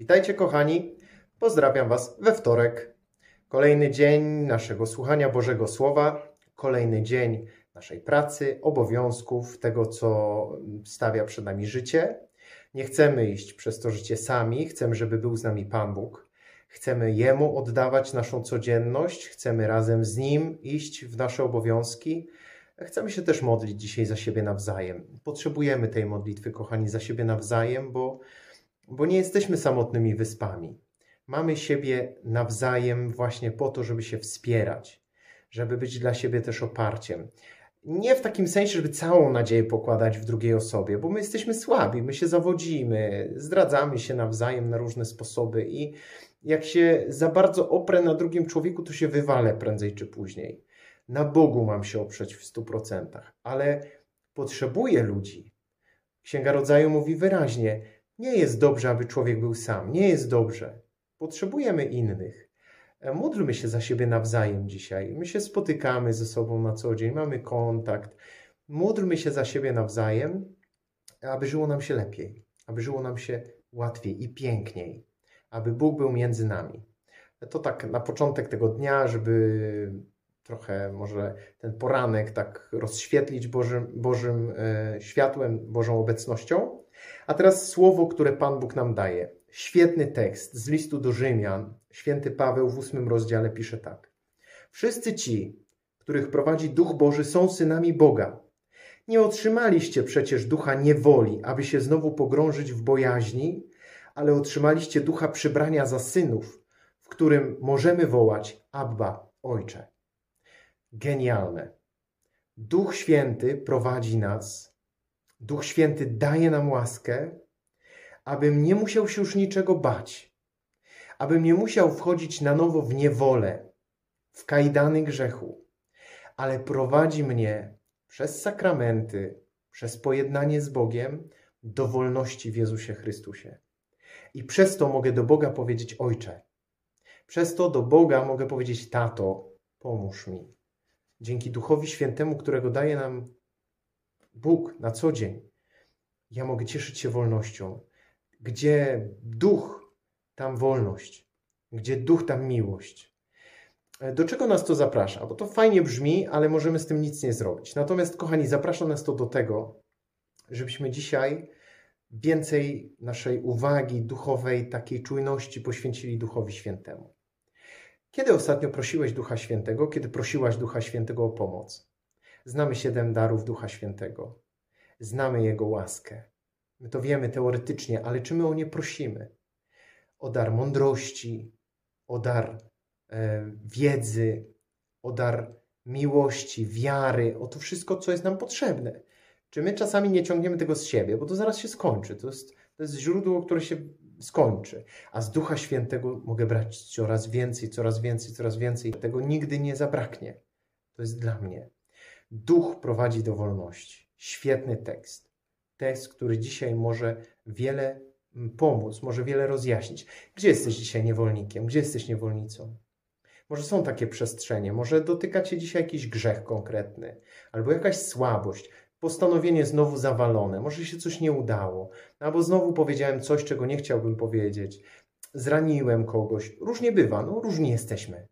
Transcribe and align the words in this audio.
Witajcie 0.00 0.34
kochani, 0.34 0.96
pozdrawiam 1.38 1.88
Was 1.88 2.16
we 2.20 2.34
wtorek. 2.34 2.94
Kolejny 3.48 3.90
dzień 3.90 4.22
naszego 4.22 4.86
słuchania 4.86 5.28
Bożego 5.28 5.68
Słowa, 5.68 6.36
kolejny 6.56 7.02
dzień 7.02 7.46
naszej 7.74 8.00
pracy, 8.00 8.58
obowiązków, 8.62 9.58
tego 9.58 9.86
co 9.86 10.48
stawia 10.84 11.24
przed 11.24 11.44
nami 11.44 11.66
życie. 11.66 12.20
Nie 12.74 12.84
chcemy 12.84 13.30
iść 13.30 13.52
przez 13.52 13.80
to 13.80 13.90
życie 13.90 14.16
sami, 14.16 14.66
chcemy, 14.66 14.94
żeby 14.94 15.18
był 15.18 15.36
z 15.36 15.42
nami 15.42 15.66
Pan 15.66 15.94
Bóg. 15.94 16.28
Chcemy 16.68 17.12
Jemu 17.12 17.58
oddawać 17.58 18.12
naszą 18.12 18.42
codzienność, 18.42 19.28
chcemy 19.28 19.66
razem 19.66 20.04
z 20.04 20.16
Nim 20.16 20.62
iść 20.62 21.04
w 21.04 21.16
nasze 21.16 21.44
obowiązki. 21.44 22.28
Chcemy 22.78 23.10
się 23.10 23.22
też 23.22 23.42
modlić 23.42 23.80
dzisiaj 23.80 24.06
za 24.06 24.16
siebie 24.16 24.42
nawzajem. 24.42 25.18
Potrzebujemy 25.24 25.88
tej 25.88 26.06
modlitwy, 26.06 26.50
kochani, 26.50 26.88
za 26.88 27.00
siebie 27.00 27.24
nawzajem, 27.24 27.92
bo 27.92 28.20
bo 28.90 29.06
nie 29.06 29.16
jesteśmy 29.16 29.56
samotnymi 29.56 30.14
wyspami. 30.14 30.78
Mamy 31.26 31.56
siebie 31.56 32.14
nawzajem 32.24 33.08
właśnie 33.08 33.50
po 33.50 33.68
to, 33.68 33.84
żeby 33.84 34.02
się 34.02 34.18
wspierać, 34.18 35.02
żeby 35.50 35.78
być 35.78 35.98
dla 35.98 36.14
siebie 36.14 36.40
też 36.40 36.62
oparciem. 36.62 37.28
Nie 37.84 38.14
w 38.14 38.20
takim 38.20 38.48
sensie, 38.48 38.72
żeby 38.72 38.88
całą 38.88 39.32
nadzieję 39.32 39.64
pokładać 39.64 40.18
w 40.18 40.24
drugiej 40.24 40.54
osobie, 40.54 40.98
bo 40.98 41.08
my 41.08 41.18
jesteśmy 41.18 41.54
słabi, 41.54 42.02
my 42.02 42.14
się 42.14 42.28
zawodzimy, 42.28 43.32
zdradzamy 43.36 43.98
się 43.98 44.14
nawzajem 44.14 44.70
na 44.70 44.76
różne 44.76 45.04
sposoby 45.04 45.66
i 45.68 45.94
jak 46.42 46.64
się 46.64 47.04
za 47.08 47.28
bardzo 47.28 47.68
oprę 47.68 48.02
na 48.02 48.14
drugim 48.14 48.46
człowieku, 48.46 48.82
to 48.82 48.92
się 48.92 49.08
wywalę 49.08 49.54
prędzej 49.54 49.94
czy 49.94 50.06
później. 50.06 50.64
Na 51.08 51.24
Bogu 51.24 51.64
mam 51.64 51.84
się 51.84 52.00
oprzeć 52.00 52.34
w 52.34 52.44
stu 52.44 52.64
procentach, 52.64 53.32
ale 53.42 53.82
potrzebuję 54.34 55.02
ludzi. 55.02 55.52
Księga 56.22 56.52
Rodzaju 56.52 56.90
mówi 56.90 57.16
wyraźnie, 57.16 57.80
nie 58.20 58.36
jest 58.36 58.60
dobrze, 58.60 58.90
aby 58.90 59.04
człowiek 59.04 59.40
był 59.40 59.54
sam. 59.54 59.92
Nie 59.92 60.08
jest 60.08 60.30
dobrze. 60.30 60.80
Potrzebujemy 61.18 61.84
innych. 61.84 62.50
E, 63.00 63.14
módlmy 63.14 63.54
się 63.54 63.68
za 63.68 63.80
siebie 63.80 64.06
nawzajem 64.06 64.68
dzisiaj. 64.68 65.14
My 65.14 65.26
się 65.26 65.40
spotykamy 65.40 66.12
ze 66.12 66.26
sobą 66.26 66.62
na 66.62 66.72
co 66.72 66.94
dzień, 66.94 67.14
mamy 67.14 67.38
kontakt. 67.38 68.16
Módlmy 68.68 69.16
się 69.16 69.30
za 69.30 69.44
siebie 69.44 69.72
nawzajem, 69.72 70.54
aby 71.22 71.46
żyło 71.46 71.66
nam 71.66 71.80
się 71.80 71.94
lepiej, 71.94 72.44
aby 72.66 72.82
żyło 72.82 73.02
nam 73.02 73.18
się 73.18 73.42
łatwiej 73.72 74.24
i 74.24 74.28
piękniej, 74.28 75.06
aby 75.50 75.72
Bóg 75.72 75.98
był 75.98 76.12
między 76.12 76.46
nami. 76.46 76.82
To 77.50 77.58
tak 77.58 77.90
na 77.90 78.00
początek 78.00 78.48
tego 78.48 78.68
dnia, 78.68 79.08
żeby 79.08 79.92
trochę 80.50 80.92
może 80.92 81.34
ten 81.58 81.72
poranek 81.72 82.30
tak 82.30 82.68
rozświetlić 82.72 83.48
Bożym, 83.48 83.86
Bożym 83.94 84.52
e, 84.56 85.00
światłem, 85.00 85.58
Bożą 85.72 86.00
obecnością. 86.00 86.82
A 87.26 87.34
teraz 87.34 87.68
słowo, 87.68 88.06
które 88.06 88.32
Pan 88.32 88.60
Bóg 88.60 88.76
nam 88.76 88.94
daje. 88.94 89.30
Świetny 89.50 90.06
tekst 90.06 90.54
z 90.54 90.68
listu 90.68 90.98
do 90.98 91.12
Rzymian. 91.12 91.74
Święty 91.90 92.30
Paweł 92.30 92.68
w 92.68 92.78
ósmym 92.78 93.08
rozdziale 93.08 93.50
pisze 93.50 93.78
tak. 93.78 94.10
Wszyscy 94.70 95.14
ci, 95.14 95.58
których 95.98 96.30
prowadzi 96.30 96.70
Duch 96.70 96.94
Boży, 96.94 97.24
są 97.24 97.48
synami 97.48 97.92
Boga. 97.92 98.40
Nie 99.08 99.20
otrzymaliście 99.20 100.02
przecież 100.02 100.46
ducha 100.46 100.74
niewoli, 100.74 101.42
aby 101.42 101.64
się 101.64 101.80
znowu 101.80 102.12
pogrążyć 102.12 102.72
w 102.72 102.82
bojaźni, 102.82 103.66
ale 104.14 104.32
otrzymaliście 104.32 105.00
ducha 105.00 105.28
przybrania 105.28 105.86
za 105.86 105.98
synów, 105.98 106.62
w 107.00 107.08
którym 107.08 107.56
możemy 107.60 108.06
wołać 108.06 108.62
Abba, 108.72 109.30
Ojcze. 109.42 109.99
Genialne. 110.92 111.72
Duch 112.56 112.94
Święty 112.94 113.56
prowadzi 113.56 114.18
nas 114.18 114.70
Duch 115.40 115.64
Święty 115.64 116.06
daje 116.06 116.50
nam 116.50 116.70
łaskę, 116.70 117.30
abym 118.24 118.62
nie 118.62 118.74
musiał 118.74 119.08
się 119.08 119.20
już 119.20 119.34
niczego 119.34 119.74
bać, 119.74 120.34
abym 121.18 121.42
nie 121.42 121.54
musiał 121.54 121.94
wchodzić 121.94 122.40
na 122.40 122.54
nowo 122.54 122.82
w 122.82 122.94
niewolę, 122.94 123.72
w 124.32 124.44
kajdany 124.44 125.02
grzechu, 125.02 125.64
ale 126.36 126.60
prowadzi 126.60 127.24
mnie 127.24 127.78
przez 128.08 128.42
sakramenty, 128.42 129.40
przez 129.70 129.96
pojednanie 129.96 130.60
z 130.60 130.68
Bogiem 130.68 131.28
do 131.62 131.88
wolności 131.88 132.50
w 132.50 132.56
Jezusie 132.56 132.94
Chrystusie. 132.94 133.58
I 134.34 134.44
przez 134.44 134.76
to 134.76 134.88
mogę 134.88 135.12
do 135.12 135.24
Boga 135.24 135.50
powiedzieć 135.50 135.94
Ojcze. 135.98 136.42
Przez 137.26 137.54
to 137.54 137.70
do 137.70 137.82
Boga 137.82 138.24
mogę 138.24 138.46
powiedzieć 138.46 138.90
Tato, 138.90 139.52
pomóż 139.78 140.26
mi. 140.26 140.59
Dzięki 141.20 141.50
Duchowi 141.50 141.86
Świętemu, 141.86 142.36
którego 142.36 142.70
daje 142.70 142.96
nam 142.96 143.34
Bóg 144.34 144.80
na 144.80 144.90
co 144.90 145.12
dzień, 145.12 145.50
ja 146.30 146.44
mogę 146.44 146.66
cieszyć 146.66 146.98
się 146.98 147.08
wolnością. 147.08 147.80
Gdzie 148.40 149.08
duch, 149.22 149.94
tam 150.34 150.56
wolność. 150.56 151.30
Gdzie 151.72 151.96
duch, 151.96 152.26
tam 152.26 152.48
miłość. 152.48 153.14
Do 154.14 154.24
czego 154.24 154.46
nas 154.46 154.64
to 154.64 154.74
zaprasza? 154.74 155.26
Bo 155.26 155.34
to 155.34 155.46
fajnie 155.46 155.82
brzmi, 155.82 156.26
ale 156.26 156.48
możemy 156.48 156.78
z 156.78 156.86
tym 156.86 157.02
nic 157.02 157.22
nie 157.22 157.32
zrobić. 157.32 157.74
Natomiast, 157.74 158.16
kochani, 158.16 158.46
zaprasza 158.46 158.86
nas 158.86 159.04
to 159.04 159.12
do 159.12 159.26
tego, 159.26 159.80
żebyśmy 160.50 160.90
dzisiaj 160.90 161.50
więcej 162.10 162.96
naszej 163.00 163.42
uwagi 163.42 164.02
duchowej, 164.02 164.68
takiej 164.68 165.02
czujności 165.02 165.60
poświęcili 165.60 166.18
Duchowi 166.18 166.52
Świętemu. 166.52 167.14
Kiedy 168.10 168.34
ostatnio 168.34 168.68
prosiłeś 168.68 169.12
Ducha 169.12 169.36
Świętego? 169.36 169.88
Kiedy 169.88 170.08
prosiłaś 170.08 170.56
Ducha 170.56 170.80
Świętego 170.80 171.24
o 171.24 171.30
pomoc? 171.30 171.90
Znamy 172.44 172.74
siedem 172.74 173.12
darów 173.12 173.44
Ducha 173.44 173.68
Świętego. 173.68 174.42
Znamy 175.00 175.42
Jego 175.42 175.66
łaskę. 175.66 176.22
My 176.80 176.88
to 176.88 177.00
wiemy 177.00 177.28
teoretycznie, 177.28 178.06
ale 178.06 178.20
czy 178.20 178.34
my 178.34 178.46
o 178.46 178.54
nie 178.54 178.66
prosimy? 178.66 179.36
O 180.18 180.30
dar 180.30 180.52
mądrości, 180.52 181.52
o 182.08 182.18
dar 182.18 182.58
e, 183.10 183.50
wiedzy, 183.64 184.54
o 185.02 185.12
dar 185.12 185.54
miłości, 185.86 186.66
wiary, 186.66 187.38
o 187.38 187.46
to 187.46 187.58
wszystko, 187.58 187.96
co 187.96 188.12
jest 188.12 188.24
nam 188.24 188.38
potrzebne. 188.38 189.02
Czy 189.50 189.62
my 189.62 189.72
czasami 189.72 190.10
nie 190.10 190.22
ciągniemy 190.22 190.56
tego 190.56 190.74
z 190.74 190.84
siebie, 190.84 191.16
bo 191.16 191.26
to 191.26 191.34
zaraz 191.34 191.58
się 191.58 191.68
skończy. 191.68 192.16
To 192.16 192.26
jest, 192.26 192.54
to 192.76 192.82
jest 192.82 192.94
źródło, 192.94 193.42
które 193.42 193.60
się 193.60 193.76
skończy. 194.20 194.84
A 195.12 195.20
z 195.20 195.30
Ducha 195.30 195.56
Świętego 195.56 196.20
mogę 196.24 196.46
brać 196.46 196.84
coraz 196.84 197.30
więcej, 197.30 197.70
coraz 197.70 198.00
więcej, 198.00 198.34
coraz 198.34 198.58
więcej. 198.58 198.92
Tego 198.92 199.20
nigdy 199.20 199.58
nie 199.58 199.76
zabraknie. 199.76 200.40
To 200.94 201.02
jest 201.02 201.20
dla 201.20 201.38
mnie. 201.38 201.70
Duch 202.30 202.80
prowadzi 202.80 203.22
do 203.22 203.34
wolności. 203.34 204.08
Świetny 204.16 204.76
tekst. 204.76 205.30
Tekst, 205.76 206.14
który 206.14 206.38
dzisiaj 206.38 206.74
może 206.74 207.16
wiele 207.46 208.00
mm, 208.36 208.50
pomóc, 208.50 209.02
może 209.02 209.24
wiele 209.24 209.46
rozjaśnić. 209.46 210.06
Gdzie 210.34 210.48
jesteś 210.48 210.76
dzisiaj 210.76 211.04
niewolnikiem? 211.04 211.66
Gdzie 211.66 211.78
jesteś 211.78 212.08
niewolnicą? 212.08 212.76
Może 213.48 213.62
są 213.62 213.82
takie 213.82 214.06
przestrzenie, 214.06 214.72
może 214.72 215.00
dotyka 215.00 215.42
cię 215.42 215.58
dzisiaj 215.58 215.82
jakiś 215.82 216.06
grzech 216.06 216.42
konkretny, 216.42 217.20
albo 217.52 217.72
jakaś 217.72 217.96
słabość, 217.96 218.70
postanowienie 219.00 219.66
znowu 219.66 219.96
zawalone, 219.96 220.60
może 220.60 220.84
się 220.84 220.98
coś 220.98 221.20
nie 221.20 221.32
udało, 221.32 221.90
albo 222.18 222.42
znowu 222.42 222.72
powiedziałem 222.72 223.20
coś, 223.20 223.44
czego 223.44 223.66
nie 223.66 223.76
chciałbym 223.76 224.16
powiedzieć, 224.16 224.82
zraniłem 225.34 226.06
kogoś. 226.06 226.56
Różnie 226.60 226.92
bywa, 226.92 227.22
no 227.22 227.40
różni 227.40 227.70
jesteśmy. 227.70 228.28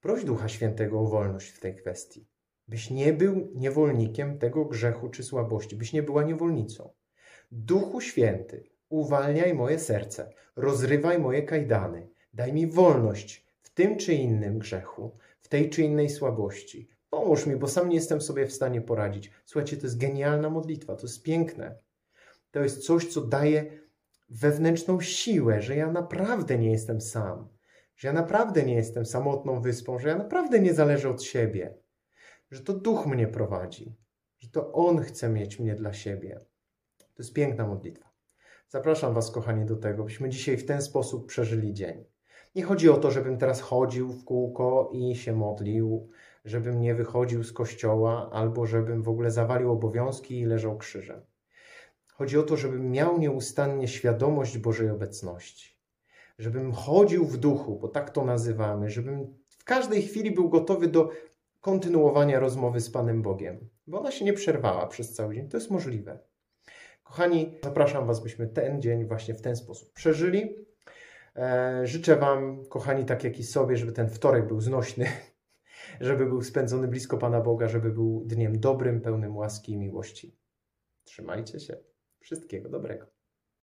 Proś 0.00 0.24
Ducha 0.24 0.48
Świętego 0.48 1.00
o 1.00 1.06
wolność 1.06 1.50
w 1.50 1.60
tej 1.60 1.76
kwestii 1.76 2.26
byś 2.68 2.90
nie 2.90 3.12
był 3.12 3.48
niewolnikiem 3.54 4.38
tego 4.38 4.64
grzechu 4.64 5.08
czy 5.08 5.22
słabości, 5.22 5.76
byś 5.76 5.92
nie 5.92 6.02
była 6.02 6.22
niewolnicą. 6.22 6.90
Duchu 7.50 8.00
Święty, 8.00 8.64
uwalniaj 8.88 9.54
moje 9.54 9.78
serce, 9.78 10.32
rozrywaj 10.56 11.18
moje 11.18 11.42
kajdany, 11.42 12.08
daj 12.32 12.52
mi 12.52 12.66
wolność 12.66 13.46
w 13.60 13.70
tym 13.74 13.96
czy 13.96 14.14
innym 14.14 14.58
grzechu, 14.58 15.16
w 15.40 15.48
tej 15.48 15.70
czy 15.70 15.82
innej 15.82 16.10
słabości. 16.10 16.88
Pomóż 17.12 17.46
mi, 17.46 17.56
bo 17.56 17.68
sam 17.68 17.88
nie 17.88 17.94
jestem 17.94 18.20
sobie 18.20 18.46
w 18.46 18.52
stanie 18.52 18.80
poradzić. 18.80 19.30
Słuchajcie, 19.44 19.76
to 19.76 19.82
jest 19.82 19.98
genialna 19.98 20.50
modlitwa, 20.50 20.96
to 20.96 21.06
jest 21.06 21.22
piękne. 21.22 21.78
To 22.50 22.60
jest 22.60 22.86
coś, 22.86 23.06
co 23.06 23.20
daje 23.20 23.78
wewnętrzną 24.30 25.00
siłę, 25.00 25.62
że 25.62 25.76
ja 25.76 25.92
naprawdę 25.92 26.58
nie 26.58 26.70
jestem 26.70 27.00
sam, 27.00 27.48
że 27.96 28.08
ja 28.08 28.14
naprawdę 28.14 28.62
nie 28.62 28.74
jestem 28.74 29.06
samotną 29.06 29.60
wyspą, 29.60 29.98
że 29.98 30.08
ja 30.08 30.18
naprawdę 30.18 30.60
nie 30.60 30.74
zależę 30.74 31.10
od 31.10 31.22
siebie 31.22 31.82
że 32.52 32.60
to 32.60 32.72
Duch 32.72 33.06
mnie 33.06 33.28
prowadzi, 33.28 33.96
że 34.38 34.48
to 34.48 34.72
On 34.72 35.00
chce 35.00 35.28
mieć 35.28 35.58
mnie 35.58 35.74
dla 35.74 35.92
siebie. 35.92 36.40
To 36.98 37.22
jest 37.22 37.32
piękna 37.32 37.66
modlitwa. 37.66 38.12
Zapraszam 38.68 39.14
Was, 39.14 39.30
kochani, 39.30 39.64
do 39.64 39.76
tego, 39.76 40.04
byśmy 40.04 40.28
dzisiaj 40.28 40.56
w 40.56 40.66
ten 40.66 40.82
sposób 40.82 41.26
przeżyli 41.26 41.74
dzień. 41.74 42.04
Nie 42.54 42.62
chodzi 42.62 42.90
o 42.90 42.96
to, 42.96 43.10
żebym 43.10 43.38
teraz 43.38 43.60
chodził 43.60 44.12
w 44.12 44.24
kółko 44.24 44.90
i 44.92 45.16
się 45.16 45.32
modlił, 45.32 46.10
żebym 46.44 46.80
nie 46.80 46.94
wychodził 46.94 47.44
z 47.44 47.52
kościoła, 47.52 48.30
albo 48.32 48.66
żebym 48.66 49.02
w 49.02 49.08
ogóle 49.08 49.30
zawalił 49.30 49.72
obowiązki 49.72 50.40
i 50.40 50.44
leżał 50.44 50.78
krzyżem. 50.78 51.20
Chodzi 52.12 52.38
o 52.38 52.42
to, 52.42 52.56
żebym 52.56 52.90
miał 52.90 53.18
nieustannie 53.18 53.88
świadomość 53.88 54.58
Bożej 54.58 54.90
obecności. 54.90 55.78
Żebym 56.38 56.72
chodził 56.72 57.26
w 57.26 57.36
duchu, 57.36 57.78
bo 57.78 57.88
tak 57.88 58.10
to 58.10 58.24
nazywamy, 58.24 58.90
żebym 58.90 59.34
w 59.48 59.64
każdej 59.64 60.02
chwili 60.02 60.30
był 60.30 60.48
gotowy 60.48 60.88
do 60.88 61.10
kontynuowania 61.60 62.40
rozmowy 62.40 62.80
z 62.80 62.90
Panem 62.90 63.22
Bogiem, 63.22 63.68
bo 63.86 64.00
ona 64.00 64.10
się 64.10 64.24
nie 64.24 64.32
przerwała 64.32 64.86
przez 64.86 65.14
cały 65.14 65.34
dzień. 65.34 65.48
To 65.48 65.56
jest 65.56 65.70
możliwe. 65.70 66.18
Kochani, 67.02 67.54
zapraszam 67.64 68.06
Was, 68.06 68.20
byśmy 68.20 68.46
ten 68.46 68.82
dzień 68.82 69.04
właśnie 69.04 69.34
w 69.34 69.42
ten 69.42 69.56
sposób 69.56 69.92
przeżyli. 69.92 70.56
E, 71.36 71.80
życzę 71.84 72.16
Wam, 72.16 72.64
kochani, 72.64 73.04
tak 73.04 73.24
jak 73.24 73.38
i 73.38 73.44
sobie, 73.44 73.76
żeby 73.76 73.92
ten 73.92 74.08
wtorek 74.08 74.46
był 74.46 74.60
znośny, 74.60 75.06
żeby 76.00 76.26
był 76.26 76.42
spędzony 76.42 76.88
blisko 76.88 77.18
Pana 77.18 77.40
Boga, 77.40 77.68
żeby 77.68 77.90
był 77.90 78.24
dniem 78.26 78.60
dobrym, 78.60 79.00
pełnym 79.00 79.36
łaski 79.36 79.72
i 79.72 79.76
miłości. 79.76 80.36
Trzymajcie 81.04 81.60
się. 81.60 81.76
Wszystkiego 82.20 82.68
dobrego. 82.68 83.11